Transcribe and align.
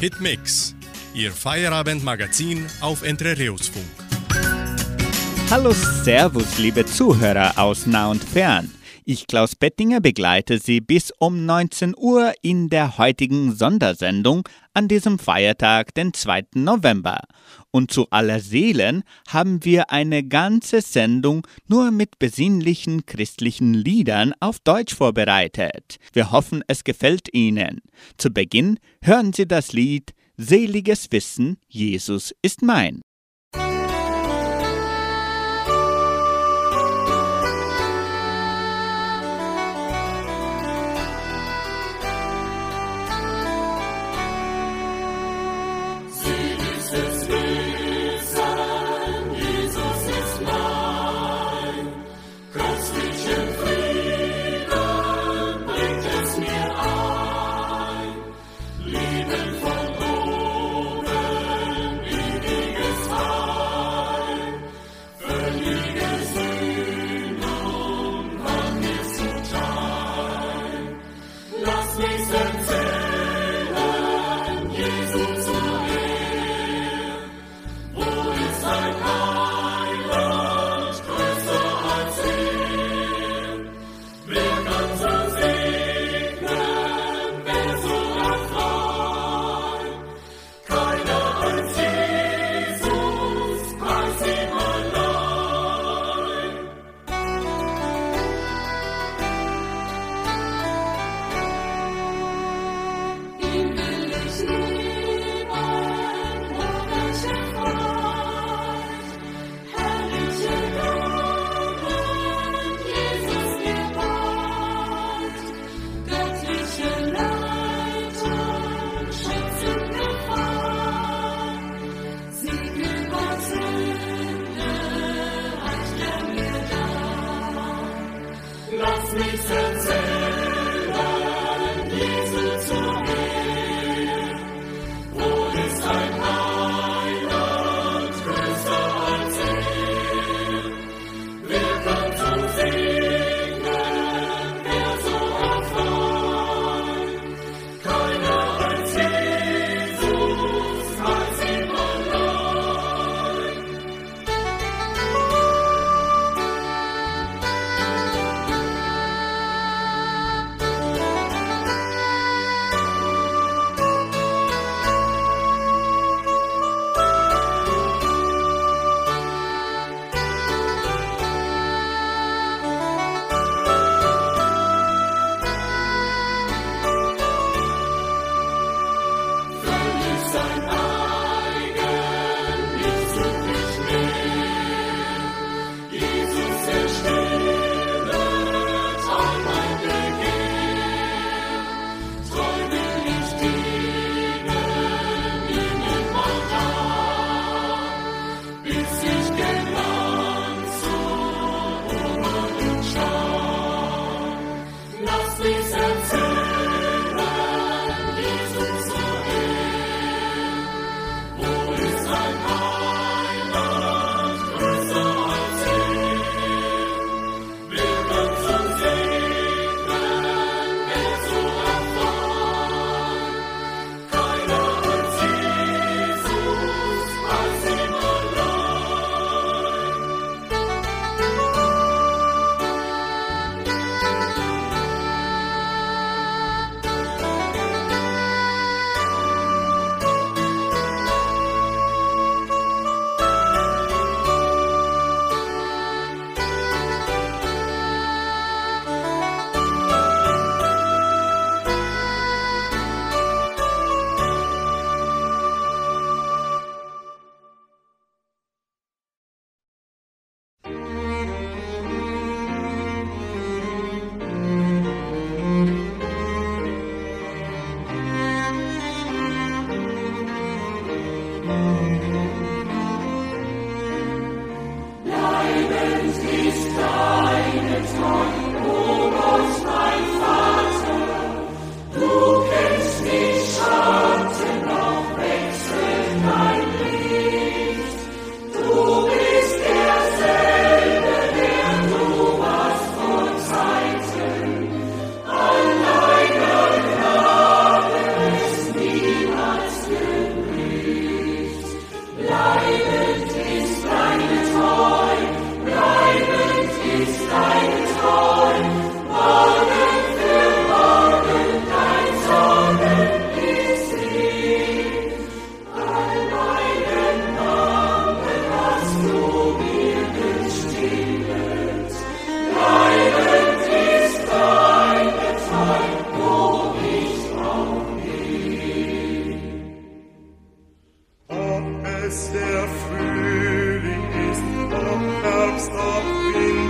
Hitmix, 0.00 0.74
Ihr 1.12 1.30
Feierabendmagazin 1.30 2.64
auf 2.80 3.02
Entrerios-Funk. 3.02 3.84
Hallo, 5.50 5.74
Servus, 5.74 6.56
liebe 6.56 6.86
Zuhörer 6.86 7.58
aus 7.58 7.86
nah 7.86 8.08
und 8.10 8.24
fern. 8.24 8.70
Ich, 9.12 9.26
Klaus 9.26 9.56
Bettinger, 9.56 10.00
begleite 10.00 10.60
Sie 10.60 10.80
bis 10.80 11.12
um 11.18 11.44
19 11.44 11.96
Uhr 11.98 12.32
in 12.42 12.68
der 12.68 12.96
heutigen 12.96 13.52
Sondersendung 13.52 14.48
an 14.72 14.86
diesem 14.86 15.18
Feiertag, 15.18 15.92
den 15.94 16.14
2. 16.14 16.44
November. 16.54 17.18
Und 17.72 17.90
zu 17.90 18.08
aller 18.10 18.38
Seelen 18.38 19.02
haben 19.26 19.64
wir 19.64 19.90
eine 19.90 20.22
ganze 20.22 20.80
Sendung 20.80 21.44
nur 21.66 21.90
mit 21.90 22.20
besinnlichen 22.20 23.04
christlichen 23.04 23.74
Liedern 23.74 24.32
auf 24.38 24.60
Deutsch 24.60 24.94
vorbereitet. 24.94 25.96
Wir 26.12 26.30
hoffen, 26.30 26.62
es 26.68 26.84
gefällt 26.84 27.34
Ihnen. 27.34 27.80
Zu 28.16 28.30
Beginn 28.30 28.78
hören 29.02 29.32
Sie 29.32 29.48
das 29.48 29.72
Lied 29.72 30.12
Seliges 30.36 31.10
Wissen, 31.10 31.56
Jesus 31.66 32.32
ist 32.42 32.62
mein. 32.62 33.02
bis 332.10 332.32
der 332.32 332.66
Frühling 332.82 334.04
ist, 334.32 334.42
ob 334.72 335.00
Herbst, 335.22 335.70
ob 335.70 336.34
Winter. 336.34 336.69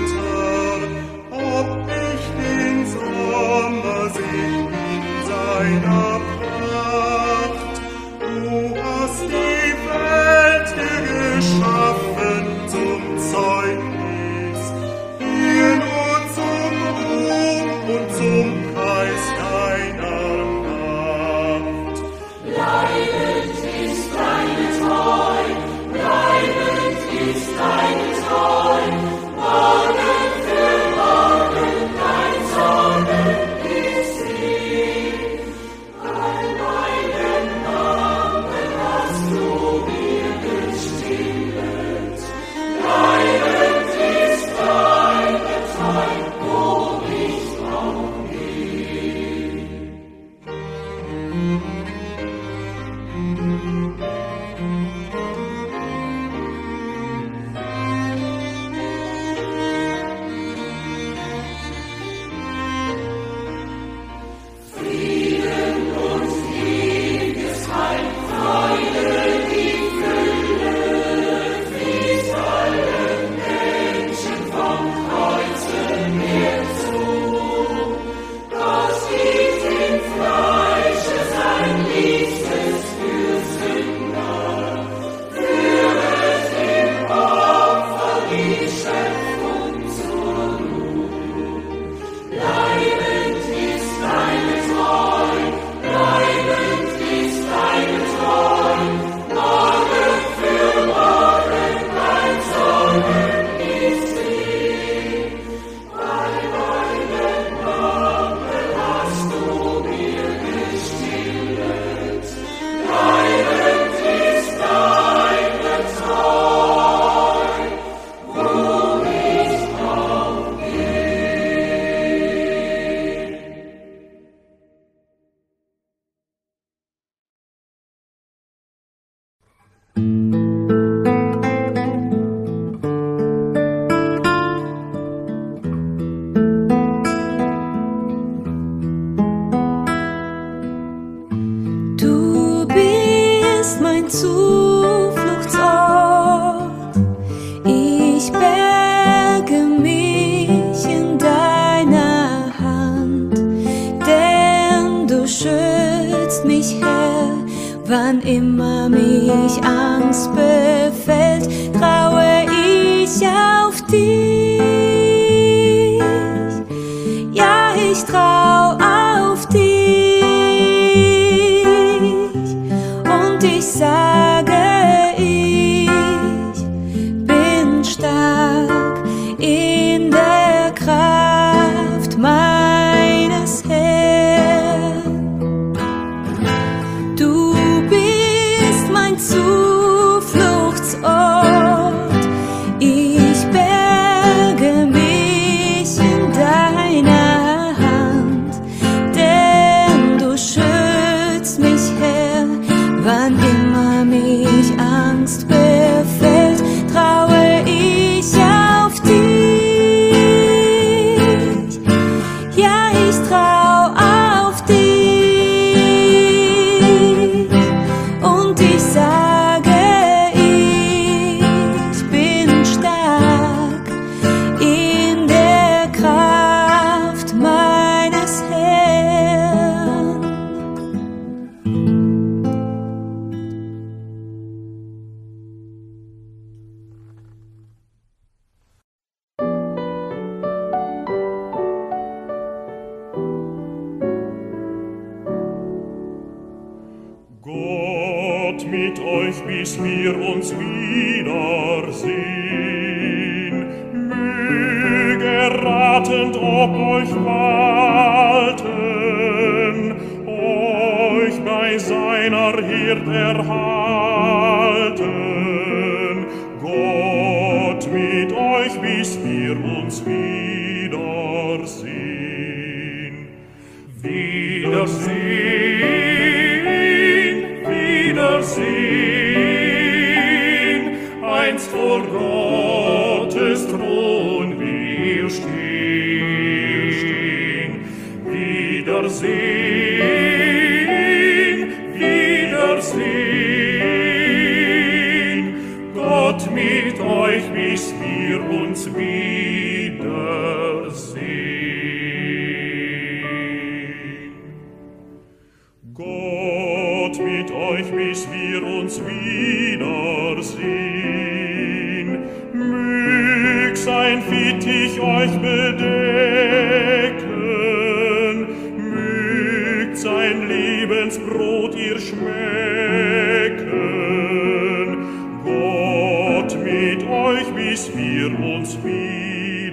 uns 328.55 328.77
wiedersehen, 328.83 329.71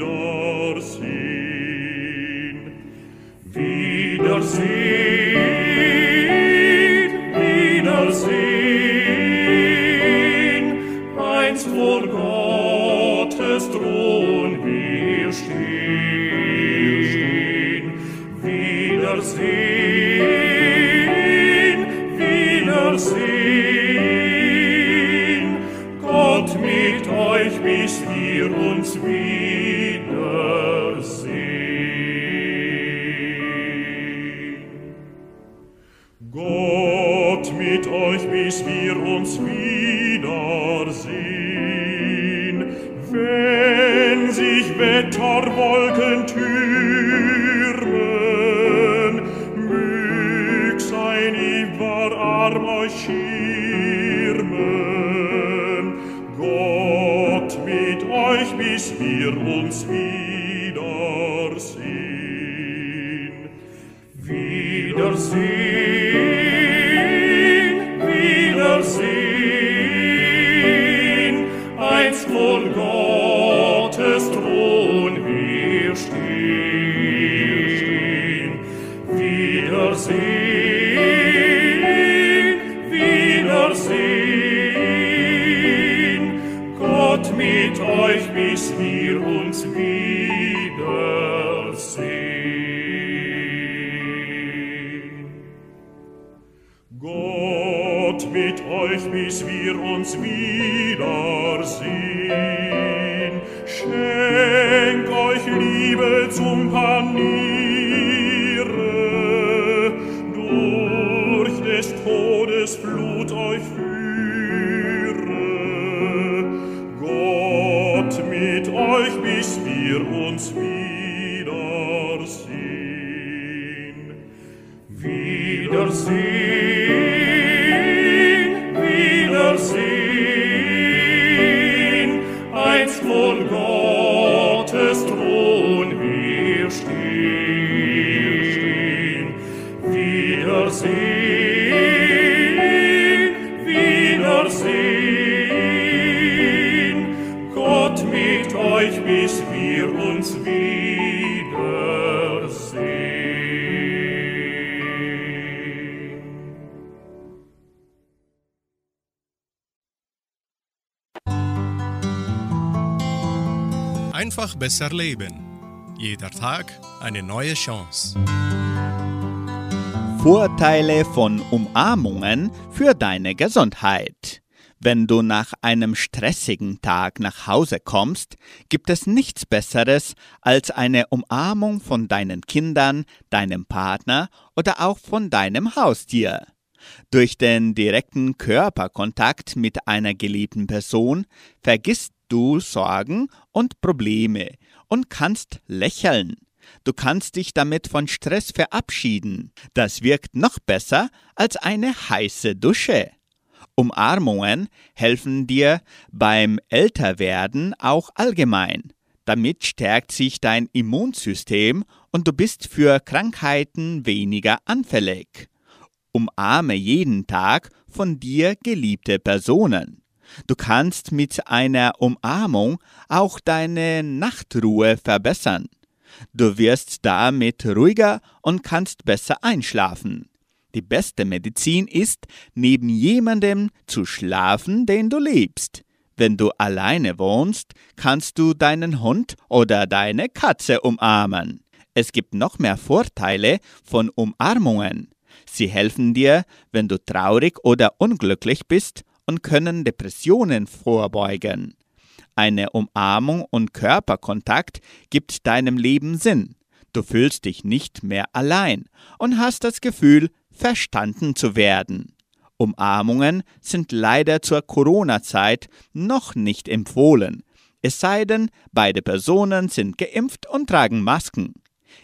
wiedersehen. 3.54 5.27
euch 113.58 113.64
führe. 113.64 115.34
Gott 117.00 118.30
mit 118.30 118.70
euch, 118.70 119.22
bis 119.22 119.60
wir 119.66 120.08
uns 120.12 120.54
wieder 120.56 120.67
besser 164.68 164.90
leben. 164.90 165.96
Jeder 165.98 166.30
Tag 166.30 166.66
eine 167.00 167.24
neue 167.24 167.54
Chance. 167.54 168.20
Vorteile 170.22 171.06
von 171.06 171.40
Umarmungen 171.52 172.52
für 172.70 172.94
deine 172.94 173.34
Gesundheit. 173.34 174.42
Wenn 174.78 175.08
du 175.08 175.22
nach 175.22 175.54
einem 175.62 175.96
stressigen 175.96 176.82
Tag 176.82 177.22
nach 177.22 177.48
Hause 177.48 177.78
kommst, 177.80 178.36
gibt 178.68 178.90
es 178.90 179.08
nichts 179.08 179.46
Besseres 179.46 180.16
als 180.42 180.70
eine 180.70 181.08
Umarmung 181.08 181.80
von 181.80 182.10
deinen 182.10 182.42
Kindern, 182.42 183.06
deinem 183.30 183.68
Partner 183.68 184.28
oder 184.54 184.82
auch 184.82 185.00
von 185.00 185.30
deinem 185.30 185.78
Haustier. 185.78 186.46
Durch 187.10 187.38
den 187.38 187.74
direkten 187.74 188.38
Körperkontakt 188.38 189.56
mit 189.56 189.88
einer 189.88 190.14
geliebten 190.14 190.68
Person 190.68 191.26
vergisst 191.64 192.12
du 192.30 192.60
Sorgen 192.60 193.30
und 193.58 193.82
Probleme 193.82 194.52
und 194.88 195.10
kannst 195.10 195.62
lächeln. 195.66 196.36
Du 196.84 196.94
kannst 196.94 197.38
dich 197.38 197.56
damit 197.56 197.88
von 197.88 198.08
Stress 198.08 198.52
verabschieden. 198.52 199.52
Das 199.74 200.04
wirkt 200.04 200.36
noch 200.36 200.60
besser 200.60 201.10
als 201.34 201.58
eine 201.58 201.92
heiße 202.10 202.56
Dusche. 202.56 203.10
Umarmungen 203.74 204.68
helfen 204.94 205.48
dir 205.48 205.82
beim 206.12 206.60
Älterwerden 206.70 207.74
auch 207.80 208.12
allgemein. 208.14 208.94
Damit 209.26 209.66
stärkt 209.66 210.12
sich 210.12 210.40
dein 210.40 210.70
Immunsystem 210.72 211.84
und 212.12 212.28
du 212.28 212.34
bist 212.34 212.68
für 212.68 213.00
Krankheiten 213.00 214.06
weniger 214.06 214.60
anfällig. 214.66 215.50
Umarme 216.12 216.76
jeden 216.76 217.26
Tag 217.26 217.72
von 217.90 218.20
dir 218.20 218.56
geliebte 218.64 219.18
Personen. 219.18 220.04
Du 220.46 220.56
kannst 220.56 221.12
mit 221.12 221.48
einer 221.48 221.94
Umarmung 222.00 222.80
auch 223.10 223.40
deine 223.40 224.04
Nachtruhe 224.04 224.98
verbessern. 224.98 225.68
Du 226.34 226.58
wirst 226.58 227.06
damit 227.06 227.66
ruhiger 227.66 228.22
und 228.42 228.64
kannst 228.64 229.06
besser 229.06 229.44
einschlafen. 229.44 230.30
Die 230.76 230.82
beste 230.82 231.26
Medizin 231.26 231.88
ist, 231.88 232.28
neben 232.54 232.90
jemandem 232.90 233.70
zu 233.88 234.06
schlafen, 234.06 234.86
den 234.86 235.10
du 235.10 235.18
liebst. 235.18 235.84
Wenn 236.16 236.38
du 236.38 236.50
alleine 236.58 237.18
wohnst, 237.20 237.74
kannst 237.96 238.38
du 238.40 238.54
deinen 238.54 239.02
Hund 239.02 239.36
oder 239.50 239.86
deine 239.86 240.30
Katze 240.30 240.82
umarmen. 240.82 241.64
Es 241.94 242.12
gibt 242.12 242.34
noch 242.34 242.60
mehr 242.60 242.78
Vorteile 242.78 243.60
von 243.84 244.10
Umarmungen. 244.10 245.10
Sie 245.50 245.68
helfen 245.68 246.14
dir, 246.14 246.44
wenn 246.72 246.88
du 246.88 247.04
traurig 247.04 247.58
oder 247.64 247.94
unglücklich 248.00 248.68
bist 248.68 249.04
und 249.28 249.44
können 249.44 249.84
Depressionen 249.84 250.66
vorbeugen. 250.66 251.76
Eine 252.36 252.72
Umarmung 252.72 253.46
und 253.50 253.74
Körperkontakt 253.74 254.80
gibt 255.12 255.46
deinem 255.46 255.78
Leben 255.78 256.18
Sinn. 256.18 256.56
Du 256.94 257.04
fühlst 257.04 257.46
dich 257.46 257.64
nicht 257.64 258.02
mehr 258.02 258.26
allein 258.34 258.86
und 259.20 259.38
hast 259.38 259.64
das 259.64 259.82
Gefühl, 259.82 260.32
verstanden 260.50 261.36
zu 261.36 261.56
werden. 261.56 262.16
Umarmungen 262.58 263.44
sind 263.62 263.92
leider 263.92 264.42
zur 264.42 264.64
Corona-Zeit 264.64 265.68
noch 265.94 266.34
nicht 266.34 266.68
empfohlen, 266.68 267.44
es 267.82 268.00
sei 268.00 268.26
denn, 268.26 268.50
beide 268.72 269.02
Personen 269.02 269.70
sind 269.70 269.98
geimpft 269.98 270.48
und 270.48 270.68
tragen 270.68 271.02
Masken. 271.02 271.54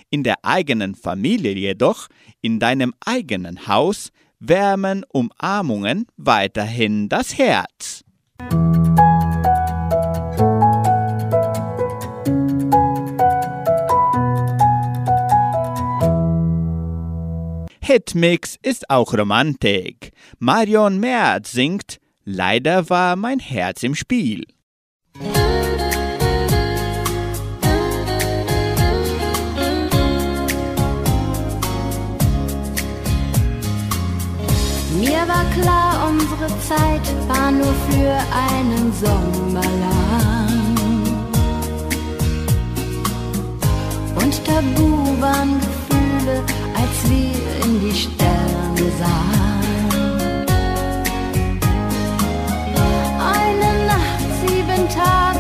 In 0.09 0.23
der 0.23 0.45
eigenen 0.45 0.95
Familie 0.95 1.53
jedoch, 1.53 2.07
in 2.41 2.59
deinem 2.59 2.93
eigenen 3.05 3.67
Haus, 3.67 4.11
wärmen 4.45 5.05
Umarmungen 5.11 6.05
weiterhin 6.17 7.07
das 7.07 7.37
Herz. 7.37 8.03
Hitmix 17.81 18.57
ist 18.61 18.89
auch 18.89 19.13
Romantik. 19.13 20.11
Marion 20.39 20.99
Merz 20.99 21.51
singt 21.51 21.99
Leider 22.25 22.89
war 22.89 23.17
mein 23.17 23.39
Herz 23.39 23.83
im 23.83 23.95
Spiel. 23.95 24.45
Mir 34.99 35.27
war 35.27 35.45
klar, 35.59 36.07
unsere 36.07 36.47
Zeit 36.59 37.01
war 37.27 37.51
nur 37.51 37.73
für 37.89 38.13
einen 38.51 38.93
Sommer 38.93 39.67
lang. 39.83 40.67
Und 44.15 44.45
tabu 44.45 45.19
waren 45.19 45.59
Gefühle, 45.59 46.43
als 46.75 47.09
wir 47.09 47.65
in 47.65 47.81
die 47.81 47.95
Sterne 47.95 48.91
sahen. 48.99 50.45
Eine 53.19 53.71
Nacht, 53.87 54.27
sieben 54.45 54.89
Tage. 54.89 55.32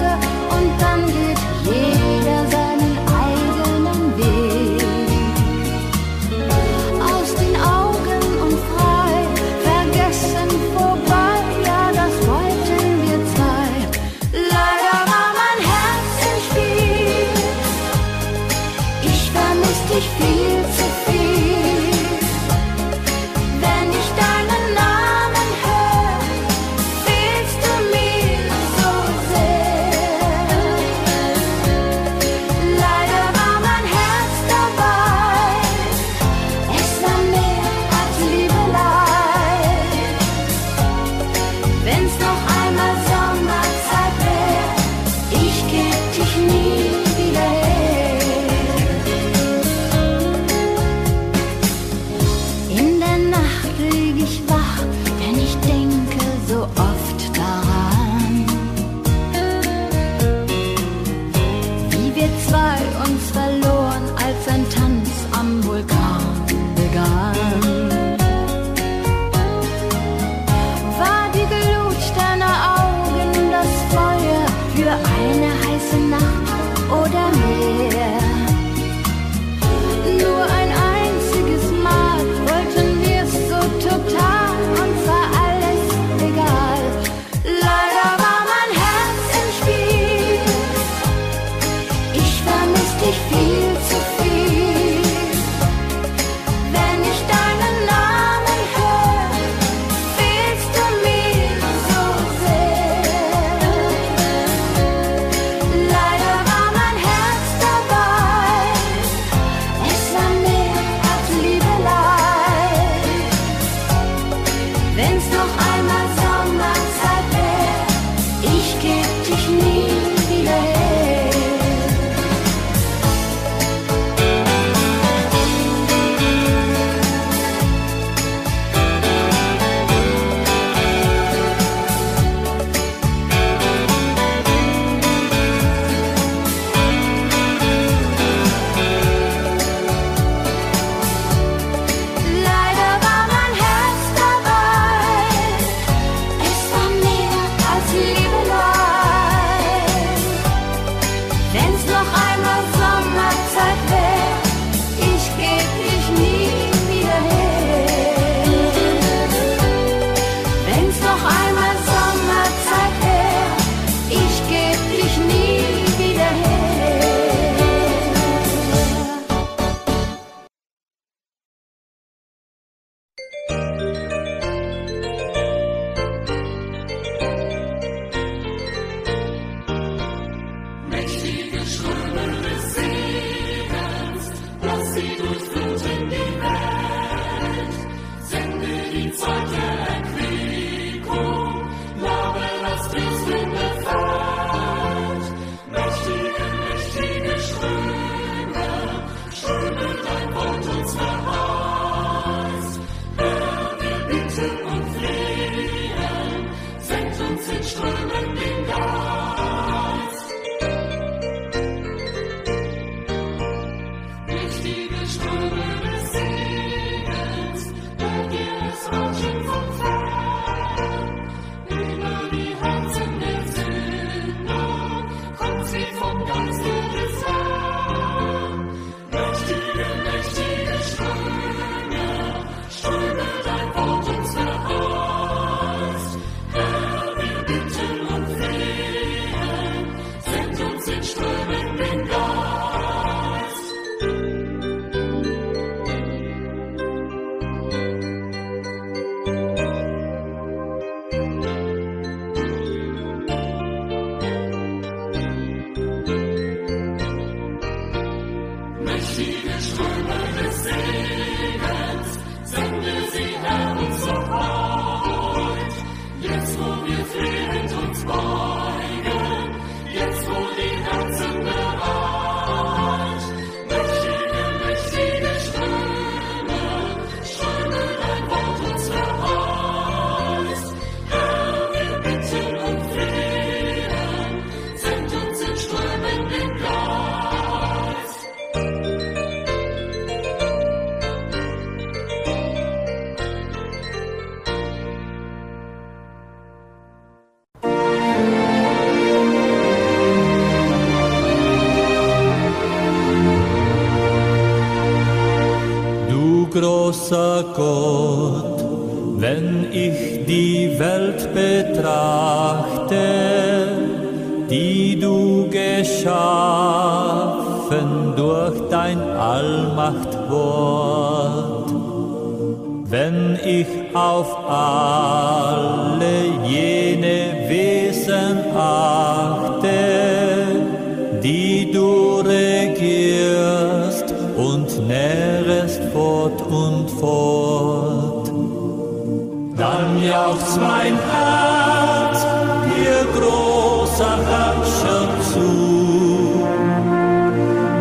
Dann 339.73 340.03
jauchzt 340.03 340.59
mein 340.61 340.95
Herz 341.11 342.19
dir 342.65 342.99
großer 343.17 344.17
Herrscher 344.29 345.03
zu. 345.31 345.49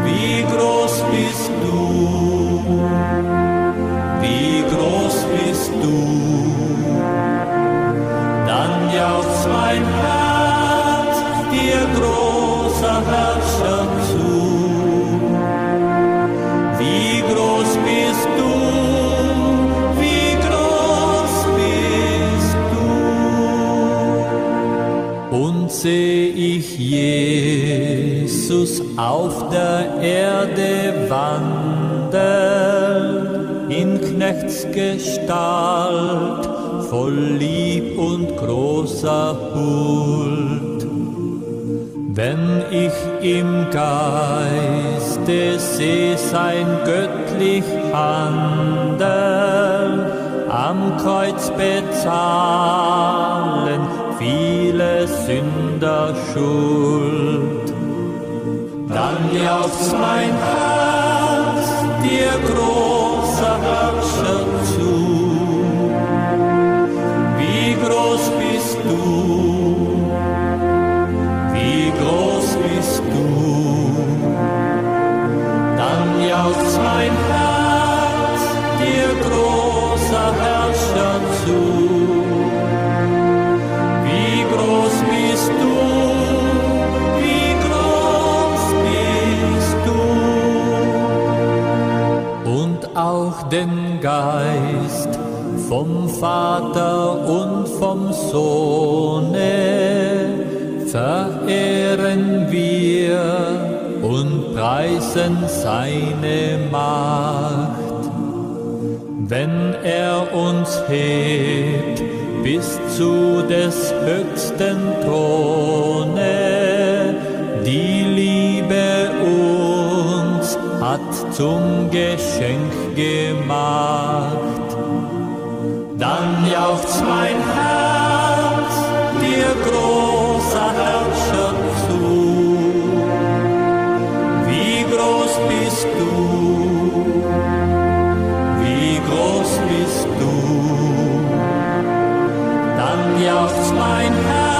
Wie 0.05 0.37
groß 0.52 0.94
bist 1.12 1.50
du, 1.62 1.81
wie 4.22 4.64
groß 4.72 5.16
bist 5.35 5.72
du, 5.83 5.98
dann 8.46 8.72
jauchzt 9.00 9.44
mein 9.59 9.85
Herz 10.02 11.16
dir 11.52 11.83
großer 11.98 12.98
Herrscher 13.12 13.83
zu. 14.00 14.01
Seh 26.62 26.62
ich 26.62 26.79
Jesus 26.79 28.81
auf 28.96 29.51
der 29.51 30.01
Erde 30.01 30.94
wandeln, 31.09 33.27
in 33.68 34.01
Knechtsgestalt, 34.01 36.48
voll 36.88 37.37
Lieb 37.38 37.98
und 37.98 38.37
großer 38.37 39.37
Huld. 39.55 40.87
Wenn 42.14 42.62
ich 42.70 42.92
im 43.22 43.66
Geiste 43.70 45.59
seh 45.59 46.14
sein 46.16 46.66
göttlich 46.85 47.64
Handeln, 47.92 49.03
am 50.51 50.96
Kreuz 50.98 51.51
bezahlen 51.51 52.03
viele 54.22 55.08
Sünder 55.08 56.14
Schuld, 56.32 57.68
dann 58.88 59.18
jauchzt 59.44 59.92
mein 59.92 60.32
Herz 60.46 61.68
dir 62.04 62.35
großer 62.48 63.56
Herrscher 63.68 64.40
zu. 64.72 64.92
Wie 67.38 67.74
groß 67.85 68.24
bist 68.40 68.78
du? 68.85 69.22
wie 71.54 71.92
groß 72.00 72.48
bist 72.64 73.02
du? 73.12 73.26
Dann 75.80 76.08
jauchzt 76.28 76.78
mein 76.88 77.12
Herz 77.30 78.42
dir 78.80 79.11
großer 79.26 80.26
Herrscher 80.40 80.51
den 93.52 94.00
Geist 94.00 95.18
vom 95.68 96.08
Vater 96.08 97.28
und 97.28 97.68
vom 97.68 98.10
Sohne 98.10 99.42
verehren 100.86 102.46
wir 102.48 103.20
und 104.02 104.54
preisen 104.54 105.36
seine 105.46 106.58
Macht. 106.70 108.10
Wenn 109.28 109.74
er 109.84 110.32
uns 110.34 110.82
hebt 110.88 112.02
bis 112.42 112.80
zu 112.96 113.42
des 113.48 113.92
höchsten 114.04 114.78
Throne, 115.04 116.22
die 117.66 118.12
zum 121.32 121.90
Geschenk 121.90 122.72
gemacht. 122.94 124.70
Dann 125.98 126.46
jauchzt 126.52 127.02
mein 127.06 127.36
Herz 127.54 128.74
dir 129.20 129.52
großer 129.66 130.70
Herrscher 130.80 131.54
zu. 131.86 132.00
Wie 134.48 134.84
groß 134.92 135.32
bist 135.48 135.86
du, 135.98 136.12
wie 138.62 139.00
groß 139.08 139.52
bist 139.70 140.08
du, 140.20 140.34
dann 142.76 143.24
jauchzt 143.24 143.74
mein 143.74 144.12
Herz 144.12 144.51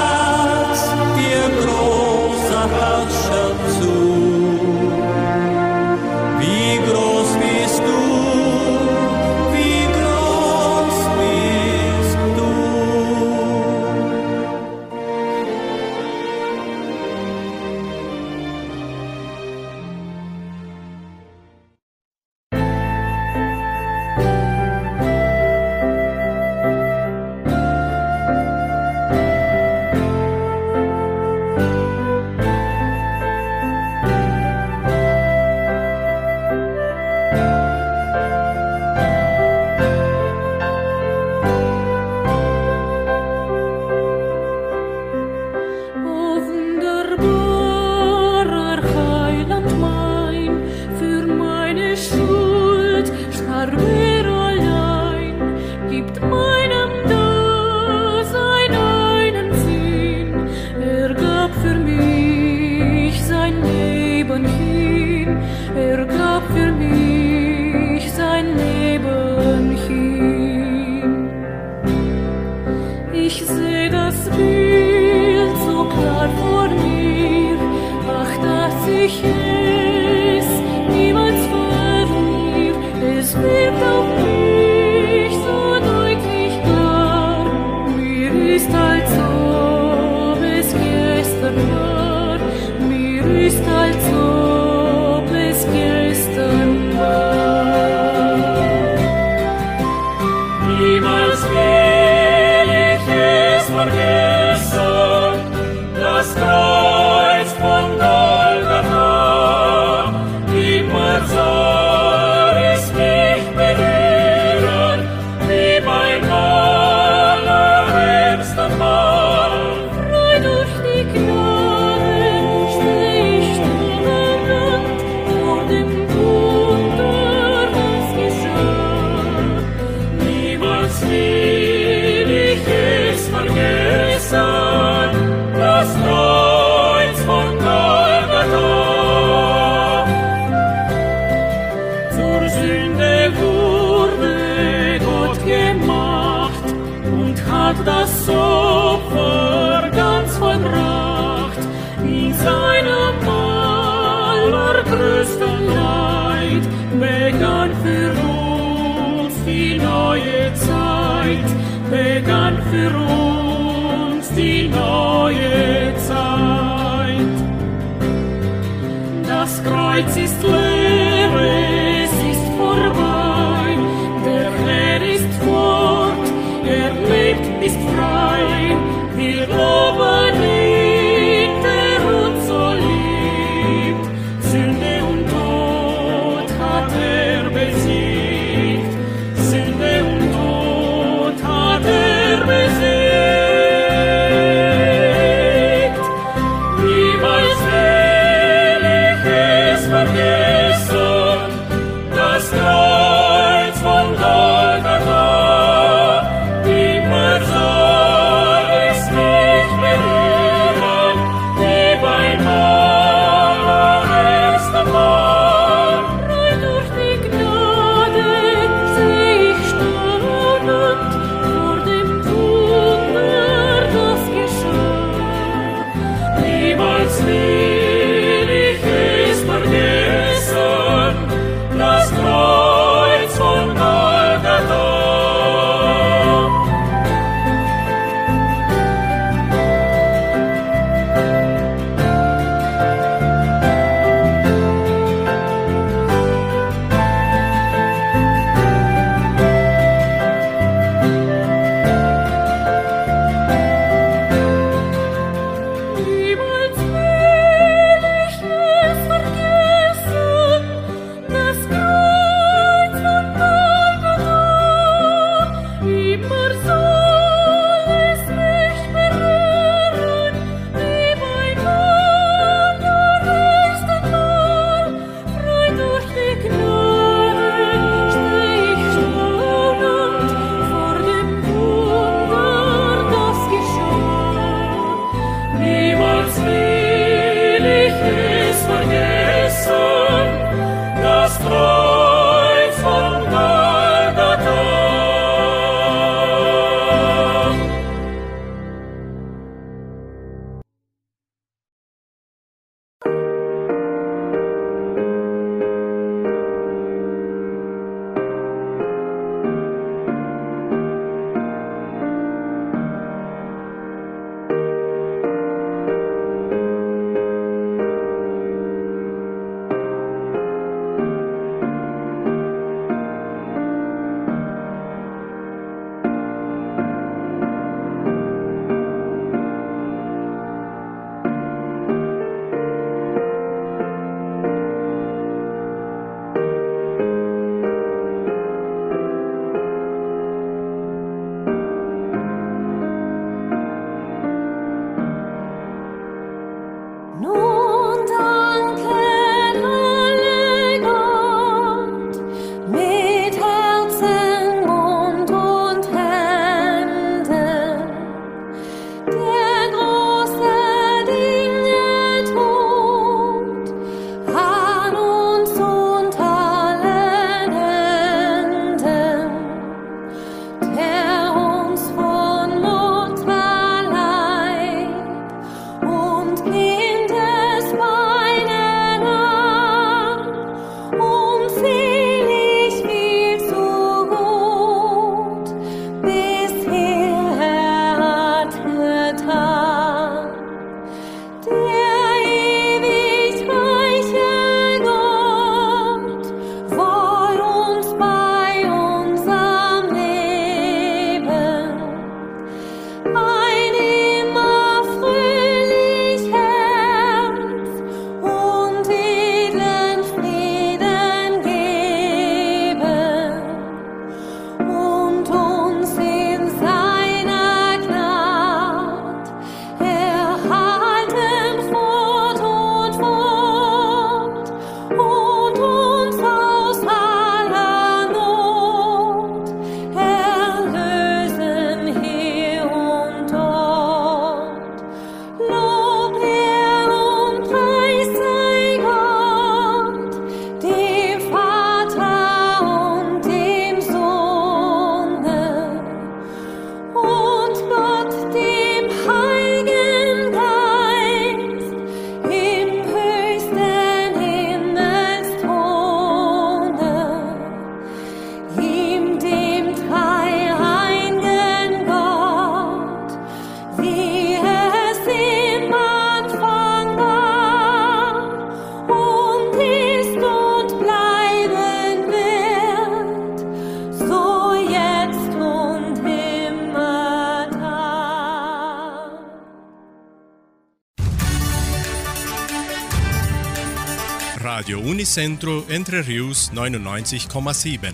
Unicentro 485.15 485.67
Entre 485.69 486.07
Rius 486.07 486.51
99,7. 486.55 487.93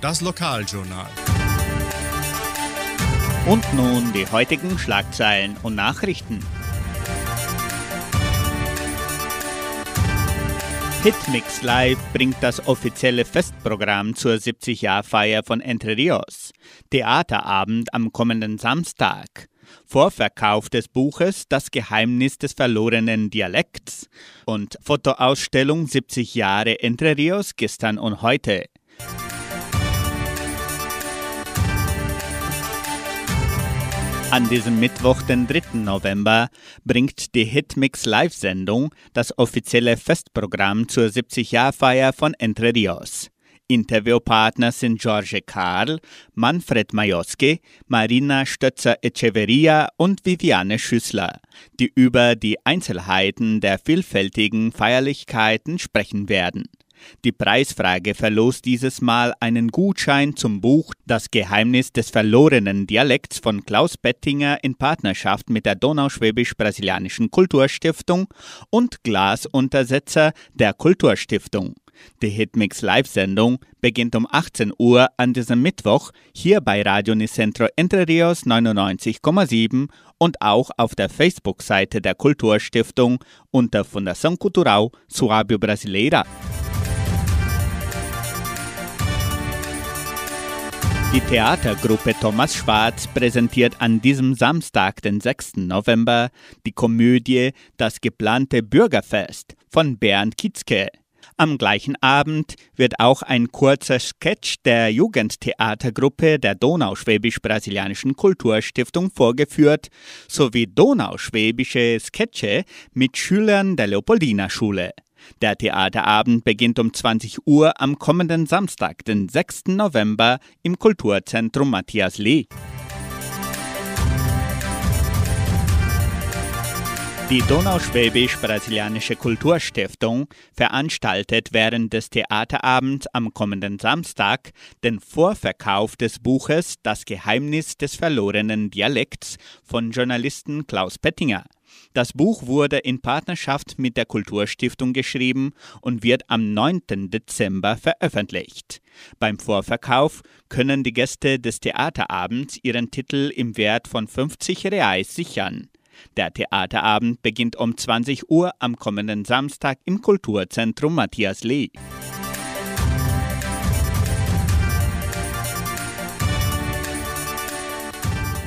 Das 0.00 0.20
Lokaljournal. 0.20 1.08
Und 3.46 3.64
nun 3.74 4.12
die 4.12 4.28
heutigen 4.30 4.78
Schlagzeilen 4.78 5.56
und 5.64 5.74
Nachrichten. 5.74 6.38
Hitmix 11.02 11.62
Live 11.62 11.98
bringt 12.12 12.36
das 12.40 12.64
offizielle 12.68 13.24
Festprogramm 13.24 14.14
zur 14.14 14.34
70-Jahr-Feier 14.34 15.42
von 15.42 15.60
Entre 15.60 15.96
Rios. 15.96 16.52
Theaterabend 16.90 17.92
am 17.92 18.12
kommenden 18.12 18.58
Samstag. 18.58 19.48
Vorverkauf 19.92 20.70
des 20.70 20.88
Buches 20.88 21.48
Das 21.50 21.70
Geheimnis 21.70 22.38
des 22.38 22.54
verlorenen 22.54 23.28
Dialekts 23.28 24.08
und 24.46 24.78
Fotoausstellung 24.80 25.86
70 25.86 26.34
Jahre 26.34 26.80
Entre 26.82 27.14
Rios 27.14 27.56
gestern 27.56 27.98
und 27.98 28.22
heute. 28.22 28.70
An 34.30 34.48
diesem 34.48 34.80
Mittwoch, 34.80 35.20
den 35.20 35.46
3. 35.46 35.60
November, 35.74 36.48
bringt 36.86 37.34
die 37.34 37.44
Hitmix 37.44 38.06
Live-Sendung 38.06 38.94
das 39.12 39.36
offizielle 39.36 39.98
Festprogramm 39.98 40.88
zur 40.88 41.08
70-Jahr-Feier 41.08 42.14
von 42.14 42.32
Entre 42.32 42.74
Rios. 42.74 43.31
Interviewpartner 43.72 44.70
sind 44.70 45.00
George 45.00 45.40
Karl, 45.46 45.98
Manfred 46.34 46.92
Majoski, 46.92 47.60
Marina 47.88 48.44
Stötzer-Echeverria 48.44 49.88
und 49.96 50.26
Viviane 50.26 50.78
Schüssler, 50.78 51.40
die 51.80 51.90
über 51.94 52.36
die 52.36 52.58
Einzelheiten 52.64 53.60
der 53.60 53.78
vielfältigen 53.78 54.72
Feierlichkeiten 54.72 55.78
sprechen 55.78 56.28
werden. 56.28 56.64
Die 57.24 57.32
Preisfrage 57.32 58.14
verlost 58.14 58.64
dieses 58.64 59.00
Mal 59.00 59.34
einen 59.40 59.68
Gutschein 59.68 60.36
zum 60.36 60.60
Buch 60.60 60.92
Das 61.06 61.30
Geheimnis 61.30 61.92
des 61.92 62.10
verlorenen 62.10 62.86
Dialekts 62.86 63.38
von 63.38 63.64
Klaus 63.64 63.96
Bettinger 63.96 64.58
in 64.62 64.76
Partnerschaft 64.76 65.50
mit 65.50 65.66
der 65.66 65.74
Donauschwäbisch-Brasilianischen 65.74 67.30
Kulturstiftung 67.30 68.28
und 68.70 69.02
Glasuntersetzer 69.02 70.32
der 70.54 70.74
Kulturstiftung. 70.74 71.74
Die 72.22 72.28
Hitmix 72.28 72.82
Live-Sendung 72.82 73.58
beginnt 73.80 74.14
um 74.14 74.26
18 74.30 74.72
Uhr 74.78 75.08
an 75.16 75.32
diesem 75.32 75.62
Mittwoch 75.62 76.12
hier 76.34 76.60
bei 76.60 76.82
Radio 76.82 77.14
Nicentro 77.14 77.66
Entre 77.76 78.06
Rios 78.06 78.44
99,7 78.44 79.88
und 80.18 80.40
auch 80.40 80.70
auf 80.76 80.94
der 80.94 81.08
Facebook-Seite 81.08 82.00
der 82.00 82.14
Kulturstiftung 82.14 83.18
unter 83.50 83.82
Fundação 83.82 84.36
Cultural 84.38 84.90
Suábio 85.10 85.58
Brasileira. 85.58 86.24
Die 91.12 91.20
Theatergruppe 91.20 92.14
Thomas 92.18 92.54
Schwarz 92.54 93.06
präsentiert 93.06 93.74
an 93.80 94.00
diesem 94.00 94.34
Samstag, 94.34 95.02
den 95.02 95.20
6. 95.20 95.56
November, 95.56 96.30
die 96.64 96.72
Komödie 96.72 97.50
Das 97.76 98.00
geplante 98.00 98.62
Bürgerfest 98.62 99.54
von 99.68 99.98
Bernd 99.98 100.38
Kitzke. 100.38 100.88
Am 101.36 101.58
gleichen 101.58 101.96
Abend 102.00 102.54
wird 102.76 103.00
auch 103.00 103.22
ein 103.22 103.50
kurzer 103.50 103.98
Sketch 103.98 104.56
der 104.64 104.92
Jugendtheatergruppe 104.92 106.38
der 106.38 106.54
Donauschwäbisch-Brasilianischen 106.54 108.14
Kulturstiftung 108.14 109.10
vorgeführt, 109.10 109.88
sowie 110.28 110.66
donauschwäbische 110.66 111.98
Sketche 112.00 112.64
mit 112.92 113.16
Schülern 113.16 113.76
der 113.76 113.88
Leopoldina-Schule. 113.88 114.90
Der 115.40 115.56
Theaterabend 115.56 116.44
beginnt 116.44 116.78
um 116.78 116.92
20 116.92 117.46
Uhr 117.46 117.80
am 117.80 117.98
kommenden 117.98 118.46
Samstag, 118.46 119.04
den 119.04 119.28
6. 119.28 119.68
November, 119.68 120.38
im 120.62 120.78
Kulturzentrum 120.78 121.70
Matthias 121.70 122.18
Lee. 122.18 122.46
Die 127.32 127.40
Donauschwäbisch-Brasilianische 127.48 129.16
Kulturstiftung 129.16 130.28
veranstaltet 130.52 131.48
während 131.52 131.90
des 131.94 132.10
Theaterabends 132.10 133.06
am 133.14 133.32
kommenden 133.32 133.78
Samstag 133.78 134.50
den 134.84 135.00
Vorverkauf 135.00 135.96
des 135.96 136.18
Buches 136.18 136.74
Das 136.82 137.06
Geheimnis 137.06 137.78
des 137.78 137.96
verlorenen 137.96 138.70
Dialekts 138.70 139.38
von 139.64 139.92
Journalisten 139.92 140.66
Klaus 140.66 140.98
Pettinger. 140.98 141.46
Das 141.94 142.12
Buch 142.12 142.46
wurde 142.46 142.76
in 142.76 143.00
Partnerschaft 143.00 143.78
mit 143.78 143.96
der 143.96 144.04
Kulturstiftung 144.04 144.92
geschrieben 144.92 145.54
und 145.80 146.02
wird 146.02 146.24
am 146.28 146.52
9. 146.52 146.82
Dezember 147.08 147.78
veröffentlicht. 147.78 148.82
Beim 149.18 149.38
Vorverkauf 149.38 150.20
können 150.50 150.84
die 150.84 150.92
Gäste 150.92 151.38
des 151.38 151.60
Theaterabends 151.60 152.58
ihren 152.62 152.90
Titel 152.90 153.32
im 153.34 153.56
Wert 153.56 153.88
von 153.88 154.06
50 154.06 154.66
Reais 154.66 155.14
sichern. 155.14 155.70
Der 156.16 156.32
Theaterabend 156.32 157.22
beginnt 157.22 157.56
um 157.56 157.76
20 157.76 158.30
Uhr 158.30 158.52
am 158.58 158.76
kommenden 158.76 159.24
Samstag 159.24 159.78
im 159.84 160.02
Kulturzentrum 160.02 160.94
Matthias 160.94 161.44
Lee. 161.44 161.70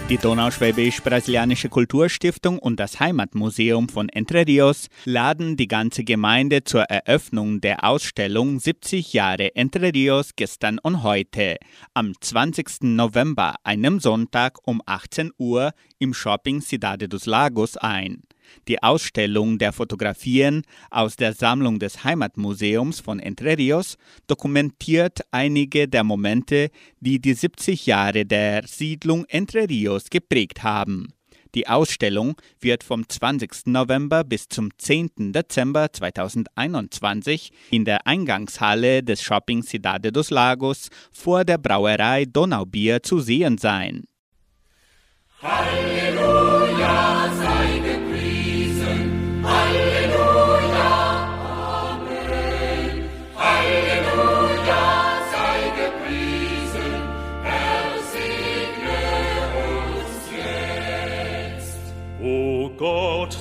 Die 0.08 0.20
Donauschwäbisch-Brasilianische 0.20 1.68
Kulturstiftung 1.70 2.60
und 2.60 2.80
das 2.80 2.99
Heimatmuseum 2.99 3.89
von 3.89 4.08
Entre 4.08 4.45
Rios 4.45 4.88
laden 5.03 5.58
die 5.58 5.68
ganze 5.68 6.03
Gemeinde 6.03 6.64
zur 6.64 6.84
Eröffnung 6.84 7.60
der 7.60 7.84
Ausstellung 7.84 8.60
70 8.60 9.14
Jahre 9.14 9.56
Entre 9.56 9.91
Rios 9.95 10.36
gestern 10.36 10.78
und 10.78 11.01
heute 11.01 11.58
am 11.95 12.14
20. 12.22 12.84
November, 12.84 13.56
einem 13.64 13.99
Sonntag 13.99 14.60
um 14.68 14.80
18 14.86 15.32
Uhr 15.39 15.72
im 15.97 16.14
Shopping 16.14 16.62
Cidade 16.62 17.10
dos 17.10 17.26
Lagos 17.26 17.76
ein. 17.76 18.22
Die 18.68 18.82
Ausstellung 18.82 19.58
der 19.58 19.74
Fotografien 19.74 20.64
aus 20.89 21.16
der 21.16 21.34
Sammlung 21.34 21.80
des 21.80 22.04
Heimatmuseums 22.04 23.00
von 23.00 23.20
Entre 23.20 23.58
Rios 23.58 23.98
dokumentiert 24.28 25.22
einige 25.32 25.88
der 25.88 26.04
Momente, 26.04 26.70
die 27.00 27.20
die 27.20 27.34
70 27.34 27.86
Jahre 27.86 28.26
der 28.26 28.68
Siedlung 28.68 29.26
Entre 29.26 29.70
Rios 29.70 30.10
geprägt 30.10 30.64
haben. 30.64 31.14
Die 31.56 31.70
Ausstellung 31.70 32.36
wird 32.60 32.84
vom 32.84 33.08
20. 33.08 33.68
November 33.68 34.26
bis 34.26 34.50
zum 34.50 34.78
10. 34.78 35.32
Dezember 35.32 35.91
2021 35.91 37.52
in 37.72 37.86
der 37.86 38.06
Eingangshalle 38.06 39.02
des 39.02 39.22
Shopping 39.22 39.64
Cidade 39.64 40.12
dos 40.12 40.32
Lagos 40.32 40.89
vor 41.14 41.46
der 41.46 41.58
Brauerei 41.58 42.26
Donaubier 42.26 43.02
zu 43.02 43.22
sehen 43.22 43.58
sein. 43.58 44.04
Halleluja, 45.41 47.32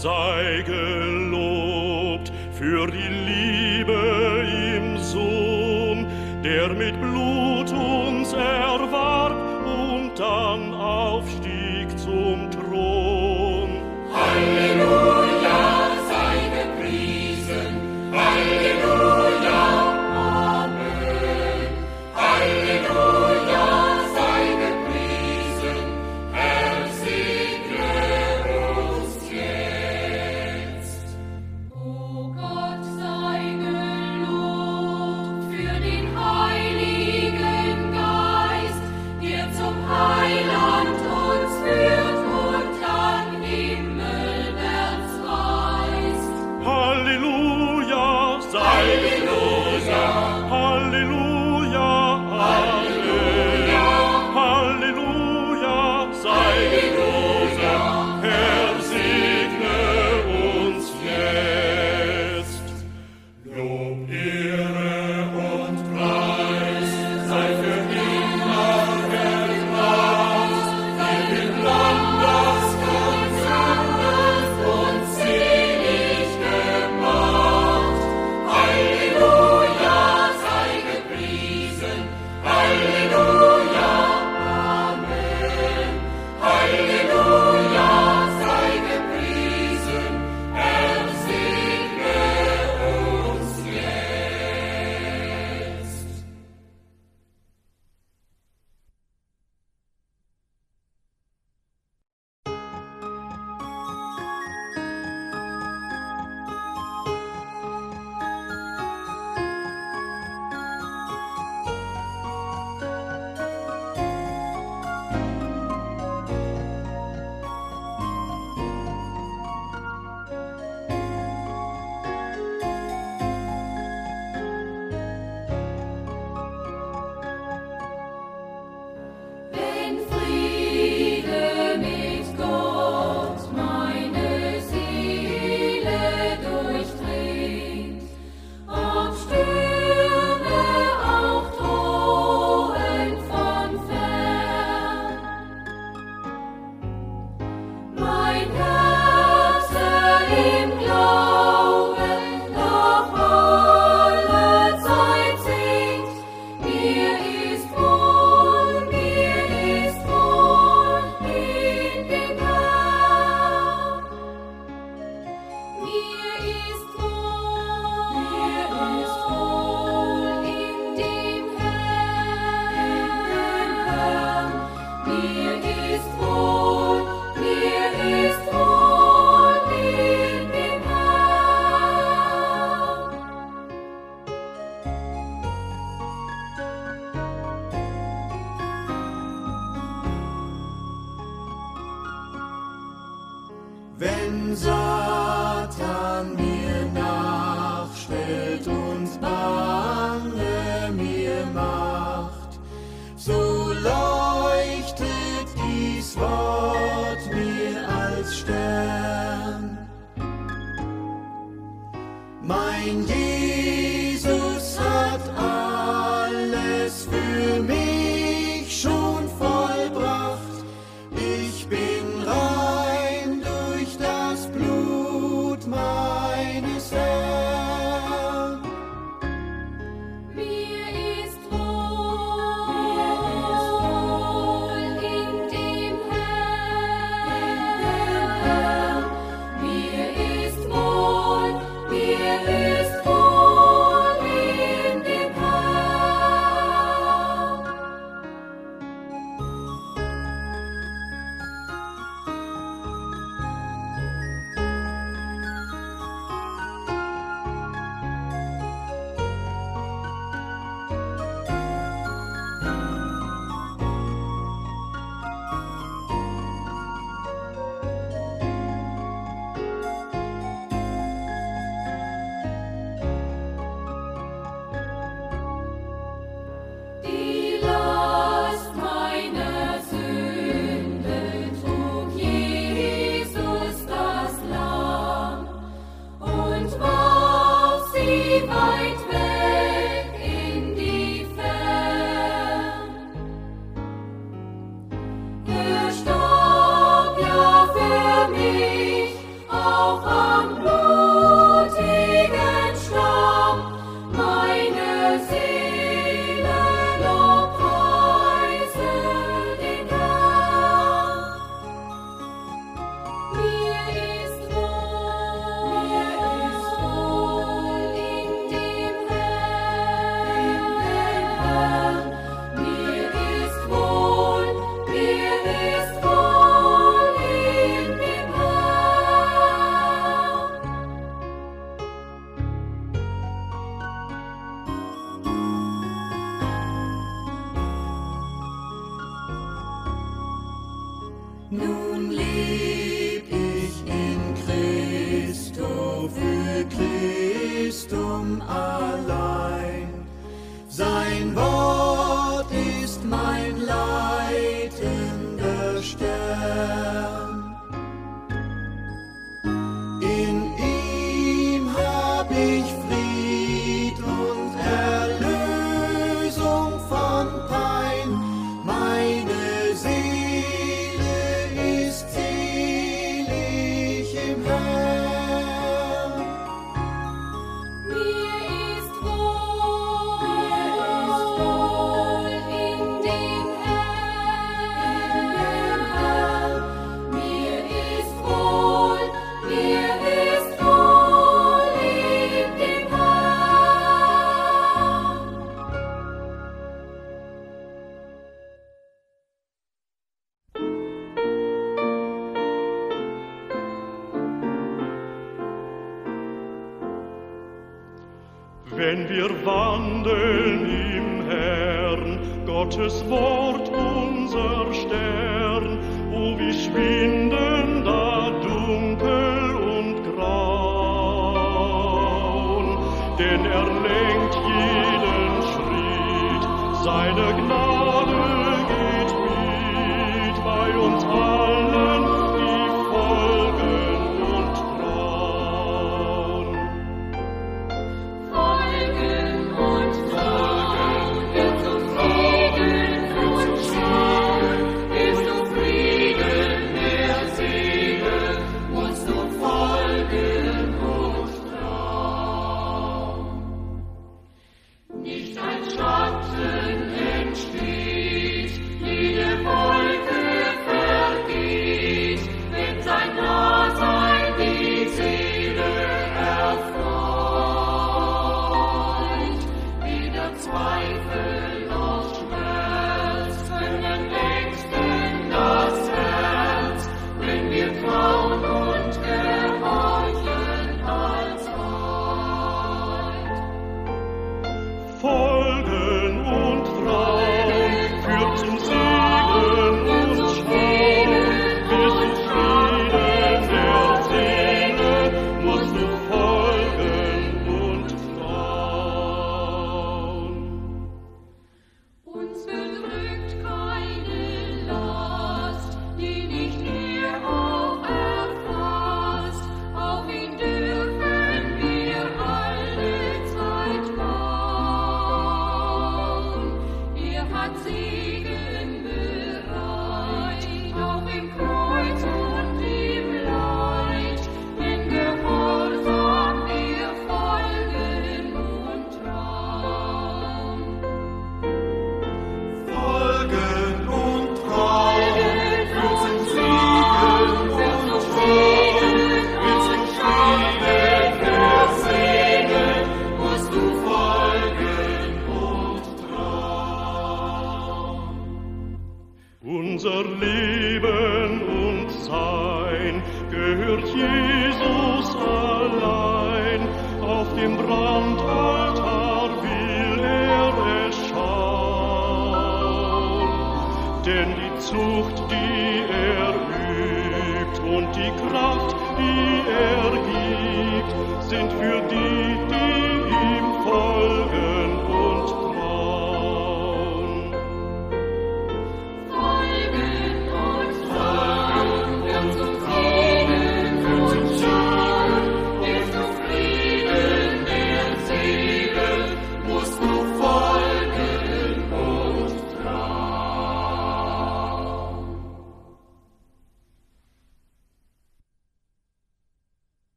sei 0.00 0.62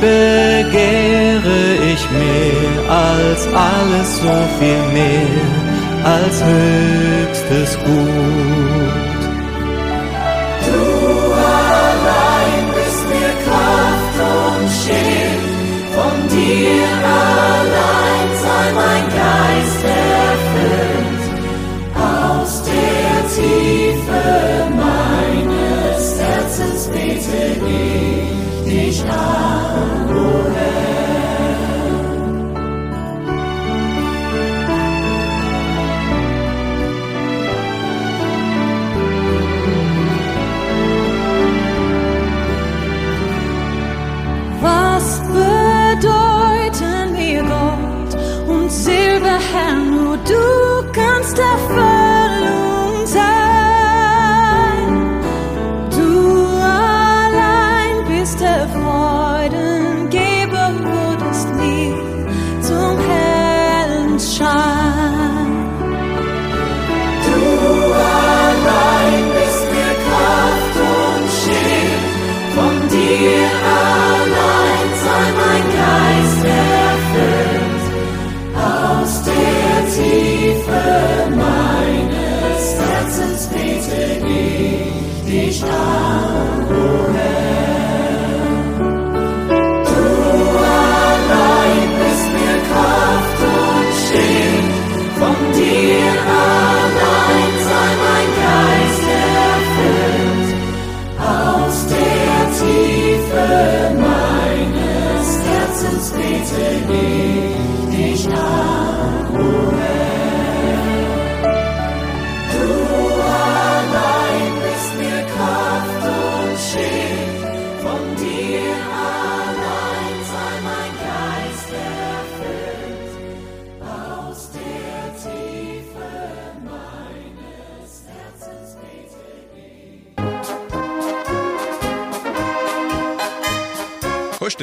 begehre 0.00 1.60
ich 1.92 2.10
mehr 2.10 2.90
als 2.90 3.46
alles 3.48 4.20
so 4.20 4.36
viel 4.58 4.82
mehr 4.92 5.48
als 6.04 6.42
höchstes 6.44 7.78
Gut. 7.84 9.07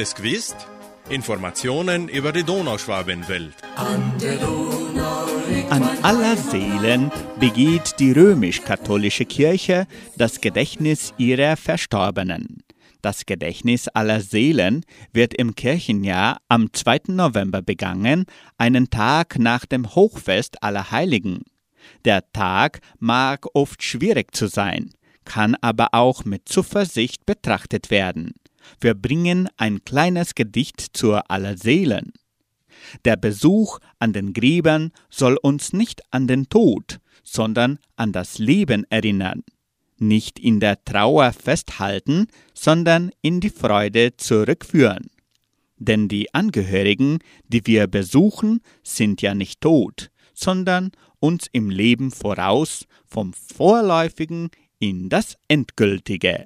es 0.05 0.13
gewusst? 0.13 0.55
Informationen 1.09 2.09
über 2.09 2.31
die 2.31 2.43
Donauschwabenwelt. 2.43 3.55
An, 3.75 4.13
aller 6.03 6.37
Seelen 6.37 7.11
begeht 7.39 7.95
die 7.97 8.11
römisch-katholische 8.11 9.25
Kirche 9.25 9.87
das 10.15 10.41
Gedächtnis 10.41 11.11
ihrer 11.17 11.57
Verstorbenen. 11.57 12.61
Das 13.01 13.25
Gedächtnis 13.25 13.87
aller 13.87 14.21
Seelen 14.21 14.85
wird 15.11 15.33
im 15.33 15.55
Kirchenjahr 15.55 16.37
am 16.49 16.71
2. 16.71 17.01
November 17.07 17.63
begangen, 17.63 18.25
einen 18.59 18.91
Tag 18.91 19.39
nach 19.39 19.65
dem 19.65 19.95
Hochfest 19.95 20.61
aller 20.61 20.91
Heiligen. 20.91 21.45
Der 22.03 22.31
Tag 22.31 22.79
mag 22.99 23.47
oft 23.55 23.81
schwierig 23.81 24.35
zu 24.35 24.45
sein, 24.45 24.91
kann 25.23 25.55
aber 25.61 25.87
auch 25.93 26.25
mit 26.25 26.47
Zuversicht 26.47 27.25
betrachtet 27.25 27.89
werden. 27.89 28.35
Wir 28.79 28.93
bringen 28.93 29.49
ein 29.57 29.83
kleines 29.83 30.35
Gedicht 30.35 30.81
zur 30.93 31.29
aller 31.29 31.57
Seelen. 31.57 32.13
Der 33.03 33.15
Besuch 33.15 33.79
an 33.99 34.13
den 34.13 34.33
Gräbern 34.33 34.91
soll 35.09 35.37
uns 35.41 35.73
nicht 35.73 36.01
an 36.11 36.27
den 36.27 36.49
Tod, 36.49 36.99
sondern 37.23 37.79
an 37.95 38.11
das 38.11 38.37
Leben 38.37 38.85
erinnern. 38.89 39.43
Nicht 39.97 40.39
in 40.39 40.59
der 40.59 40.83
Trauer 40.83 41.31
festhalten, 41.31 42.27
sondern 42.53 43.11
in 43.21 43.39
die 43.39 43.49
Freude 43.49 44.17
zurückführen. 44.17 45.09
Denn 45.77 46.07
die 46.07 46.33
Angehörigen, 46.33 47.19
die 47.47 47.65
wir 47.65 47.87
besuchen, 47.87 48.61
sind 48.83 49.21
ja 49.21 49.33
nicht 49.33 49.61
tot, 49.61 50.09
sondern 50.33 50.91
uns 51.19 51.47
im 51.51 51.69
Leben 51.69 52.11
voraus 52.11 52.85
vom 53.07 53.33
Vorläufigen 53.33 54.49
in 54.79 55.09
das 55.09 55.37
Endgültige. 55.47 56.45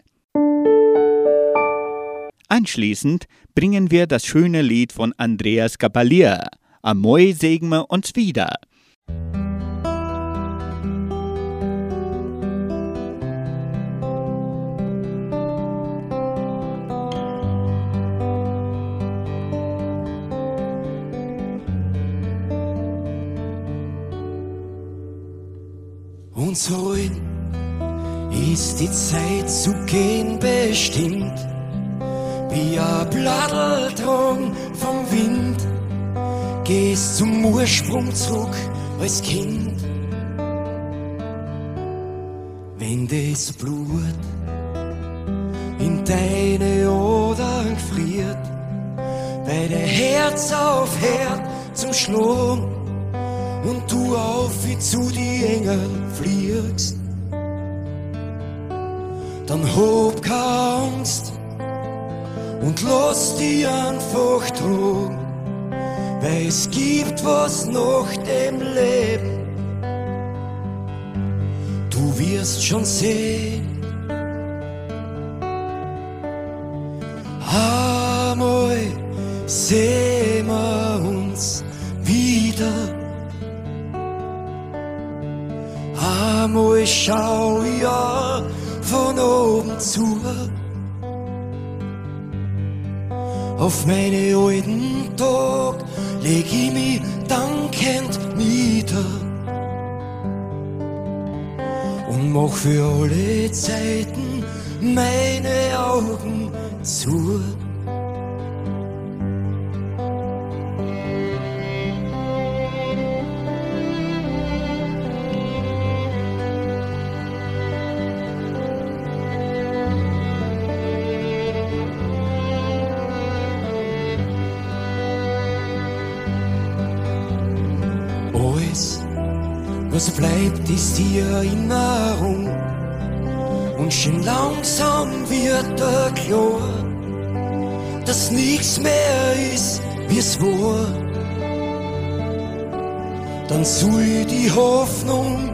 Anschließend 2.51 3.25
bringen 3.53 3.91
wir 3.91 4.07
das 4.07 4.25
schöne 4.25 4.63
Lied 4.63 4.91
von 4.91 5.13
Andreas 5.17 5.77
Gabalier. 5.77 6.49
Amoy 6.81 7.33
segne 7.33 7.85
uns 7.85 8.15
wieder. 8.15 8.55
Uns 26.33 26.67
heute 26.71 27.21
ist 28.51 28.79
die 28.79 28.89
Zeit 28.89 29.47
zu 29.47 29.71
gehen 29.85 30.39
bestimmt, 30.39 31.37
wie 32.49 32.79
ein 32.79 33.09
Blatteldrang 33.09 34.51
vom 34.73 35.11
Wind. 35.11 35.57
Gehst 36.63 37.17
zum 37.17 37.45
Ursprung 37.45 38.13
zurück 38.13 38.55
als 38.99 39.21
Kind. 39.21 39.73
Wenn 42.77 43.07
das 43.07 43.53
Blut 43.53 44.19
in 45.79 46.03
deine 46.05 46.87
Adern 46.87 47.75
gefriert, 47.75 48.37
bei 49.45 49.67
der 49.67 49.79
Herz 49.79 50.53
auf 50.53 50.89
Herd 51.01 51.41
zum 51.73 51.93
Schlagen 51.93 52.67
und 53.63 53.91
du 53.91 54.15
auf 54.15 54.51
wie 54.65 54.77
zu 54.77 55.09
die 55.09 55.45
Engel 55.45 55.89
fliegst, 56.13 56.97
dann 59.47 59.63
hab 59.75 60.21
keine 60.21 60.93
Angst 60.99 61.33
und 62.61 62.83
lass 62.83 63.35
dich 63.35 63.67
einfach 63.67 64.49
tragen, 64.51 65.17
weil 66.21 66.47
es 66.47 66.69
gibt 66.69 67.23
was 67.23 67.65
nach 67.65 68.11
dem 68.17 68.61
Leben. 68.61 69.39
Du 71.89 72.17
wirst 72.17 72.65
schon 72.65 72.85
sehen. 72.85 73.67
Einmal 77.51 78.77
sehen 79.45 80.47
wir 80.47 81.01
uns 81.09 81.63
wieder. 82.03 82.73
Einmal 86.39 86.85
schau 86.85 87.61
ich 87.63 87.81
ja 87.81 88.43
von 88.81 89.19
oben 89.19 89.79
zu 89.79 90.19
auf 93.59 93.85
meine 93.85 94.35
alten 94.35 95.15
Tag 95.17 95.75
leg 96.21 96.45
ich 96.45 96.71
mich 96.71 97.01
dankend 97.27 98.37
nieder 98.37 99.05
und 102.09 102.31
mach 102.31 102.53
für 102.53 102.83
alle 102.83 103.51
Zeiten 103.51 104.43
meine 104.81 105.77
Augen 105.77 106.51
zu. 106.83 107.41
Ist 130.69 130.97
die 130.97 131.19
Erinnerung. 131.19 132.49
Und 133.77 133.93
schon 133.93 134.23
langsam 134.23 135.29
wird 135.29 135.79
er 135.79 136.11
klar, 136.11 136.61
dass 138.05 138.31
nichts 138.31 138.79
mehr 138.79 139.53
ist, 139.53 139.81
wie 140.07 140.19
es 140.19 140.39
war. 140.39 140.85
Dann 143.47 143.65
soll 143.65 144.25
die 144.25 144.51
Hoffnung 144.51 145.49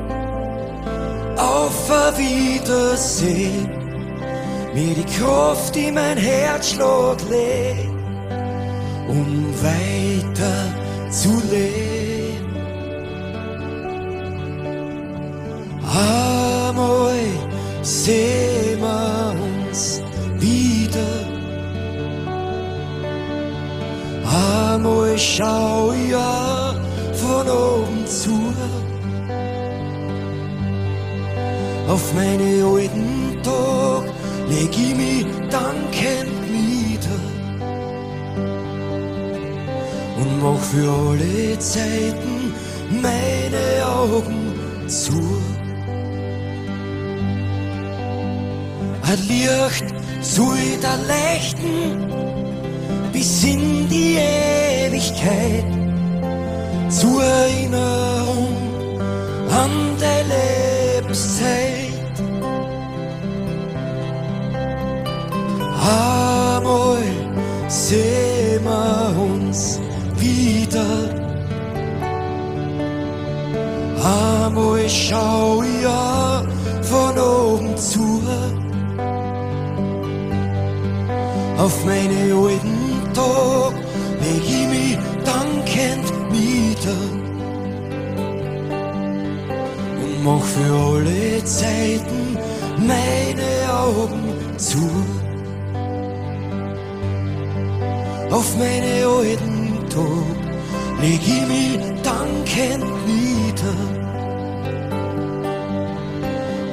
auf 1.38 1.91
ein 1.91 2.18
Wiedersehen 2.18 3.70
mir 4.74 4.93
die 4.93 5.05
Kraft 5.18 5.76
in 5.78 5.93
mein 5.93 6.18
Herzschlag 6.18 7.18
legt, 7.30 7.89
um 9.07 9.53
weiter 9.61 11.09
zu 11.09 11.30
leben. 11.49 11.94
Einmal 15.95 17.15
sehen 17.81 18.79
wir 18.79 19.35
uns 19.69 20.01
wieder. 20.37 21.13
Einmal 24.73 25.17
schau 25.17 25.93
ja 26.09 26.75
von 27.13 27.49
oben 27.49 28.05
zu 28.05 28.45
auf 31.87 32.13
meine 32.13 32.63
alten 32.65 33.41
Tag 33.43 34.03
leg 34.49 34.71
ich 34.71 34.95
mich 34.95 35.25
dankend 35.49 36.33
nieder 36.51 37.21
und 40.17 40.41
mach 40.41 40.59
für 40.59 40.91
alle 40.91 41.59
Zeiten 41.59 42.53
meine 43.01 43.85
Augen 43.87 44.87
zu. 44.87 45.54
Ein 49.07 49.19
Licht 49.27 49.85
soll 50.21 50.79
da 50.81 50.95
leuchten 50.95 52.09
bis 53.13 53.43
in 53.43 53.87
die 53.87 54.17
Ewigkeit 54.17 55.63
zur 56.89 57.23
Erinnerung 57.23 58.47
an 59.61 59.71
die 60.01 60.21
Lebenszeit. 60.33 62.15
Einmal 65.85 67.03
sehen 67.67 68.63
wir 68.63 69.15
uns 69.33 69.79
wieder. 70.17 70.89
Einmal 74.03 74.89
schau 74.89 75.61
ich 75.61 75.83
ja 75.83 76.43
von 76.81 77.17
oben 77.19 77.77
zu 77.77 78.04
auf 81.66 81.84
meine 81.84 82.32
alten 82.32 82.78
Tag 83.13 83.74
leg 84.22 84.43
ich 84.57 84.68
mich 84.68 84.97
dankend 85.26 86.07
nieder 86.32 87.01
und 90.03 90.24
mach 90.24 90.43
für 90.43 90.74
alle 90.89 91.43
Zeiten 91.43 92.38
meine 92.91 93.51
Augen 93.84 94.24
zu. 94.57 94.86
Auf 98.30 98.57
meine 98.57 98.95
alten 99.18 99.89
Tag 99.89 100.38
leg 101.01 101.22
ich 101.36 101.47
mich 101.53 101.80
dankend 102.03 102.86
nieder 103.07 103.78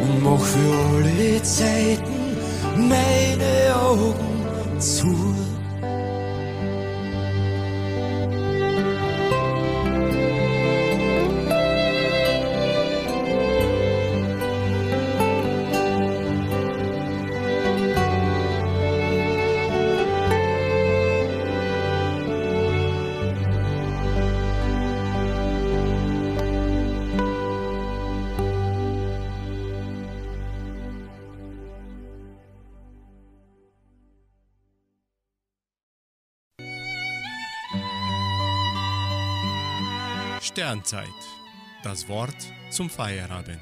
und 0.02 0.22
mach 0.22 0.44
für 0.52 0.72
alle 0.94 1.42
Zeiten 1.42 2.36
meine 2.76 3.74
Augen 3.74 4.41
zu. 4.82 5.51
Sternzeit. 40.62 41.08
Das 41.82 42.08
Wort 42.08 42.36
zum 42.70 42.88
Feierabend. 42.88 43.58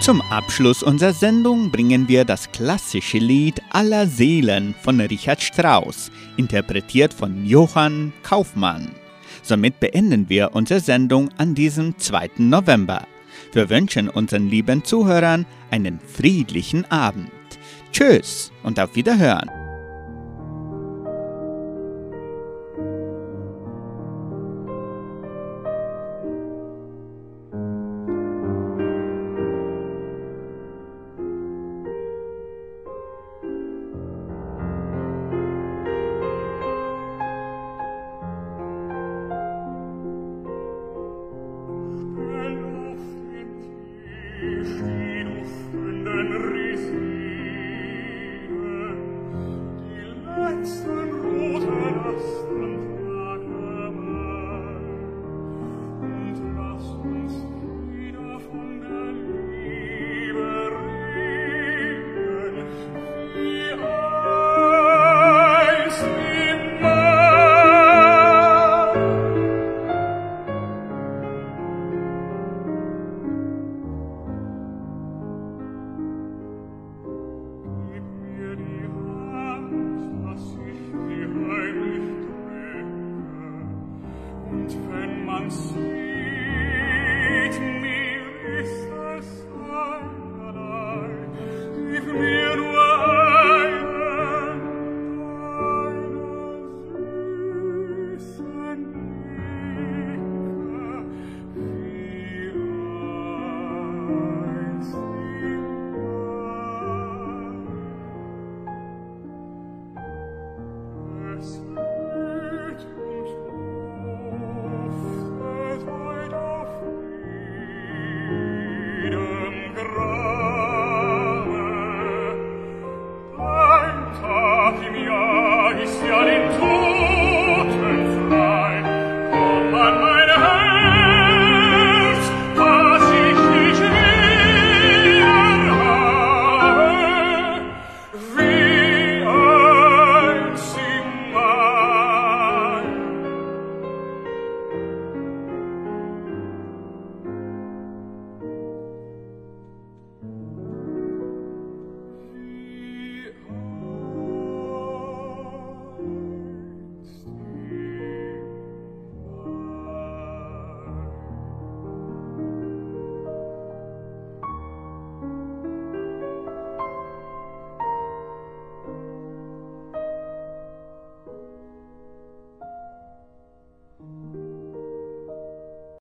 Zum 0.00 0.20
Abschluss 0.32 0.82
unserer 0.82 1.12
Sendung 1.12 1.70
bringen 1.70 2.08
wir 2.08 2.24
das 2.24 2.50
klassische 2.50 3.18
Lied 3.18 3.62
Aller 3.70 4.08
Seelen 4.08 4.74
von 4.82 5.00
Richard 5.00 5.40
Strauss, 5.40 6.10
interpretiert 6.36 7.14
von 7.14 7.46
Johann 7.46 8.12
Kaufmann. 8.24 8.90
Somit 9.44 9.78
beenden 9.78 10.28
wir 10.28 10.56
unsere 10.56 10.80
Sendung 10.80 11.28
an 11.38 11.54
diesem 11.54 11.96
2. 11.96 12.30
November. 12.38 13.06
Wir 13.52 13.70
wünschen 13.70 14.08
unseren 14.08 14.50
lieben 14.50 14.82
Zuhörern 14.82 15.46
einen 15.70 16.00
friedlichen 16.00 16.84
Abend. 16.90 17.30
Tschüss 17.92 18.50
und 18.64 18.80
auf 18.80 18.96
Wiederhören. 18.96 19.65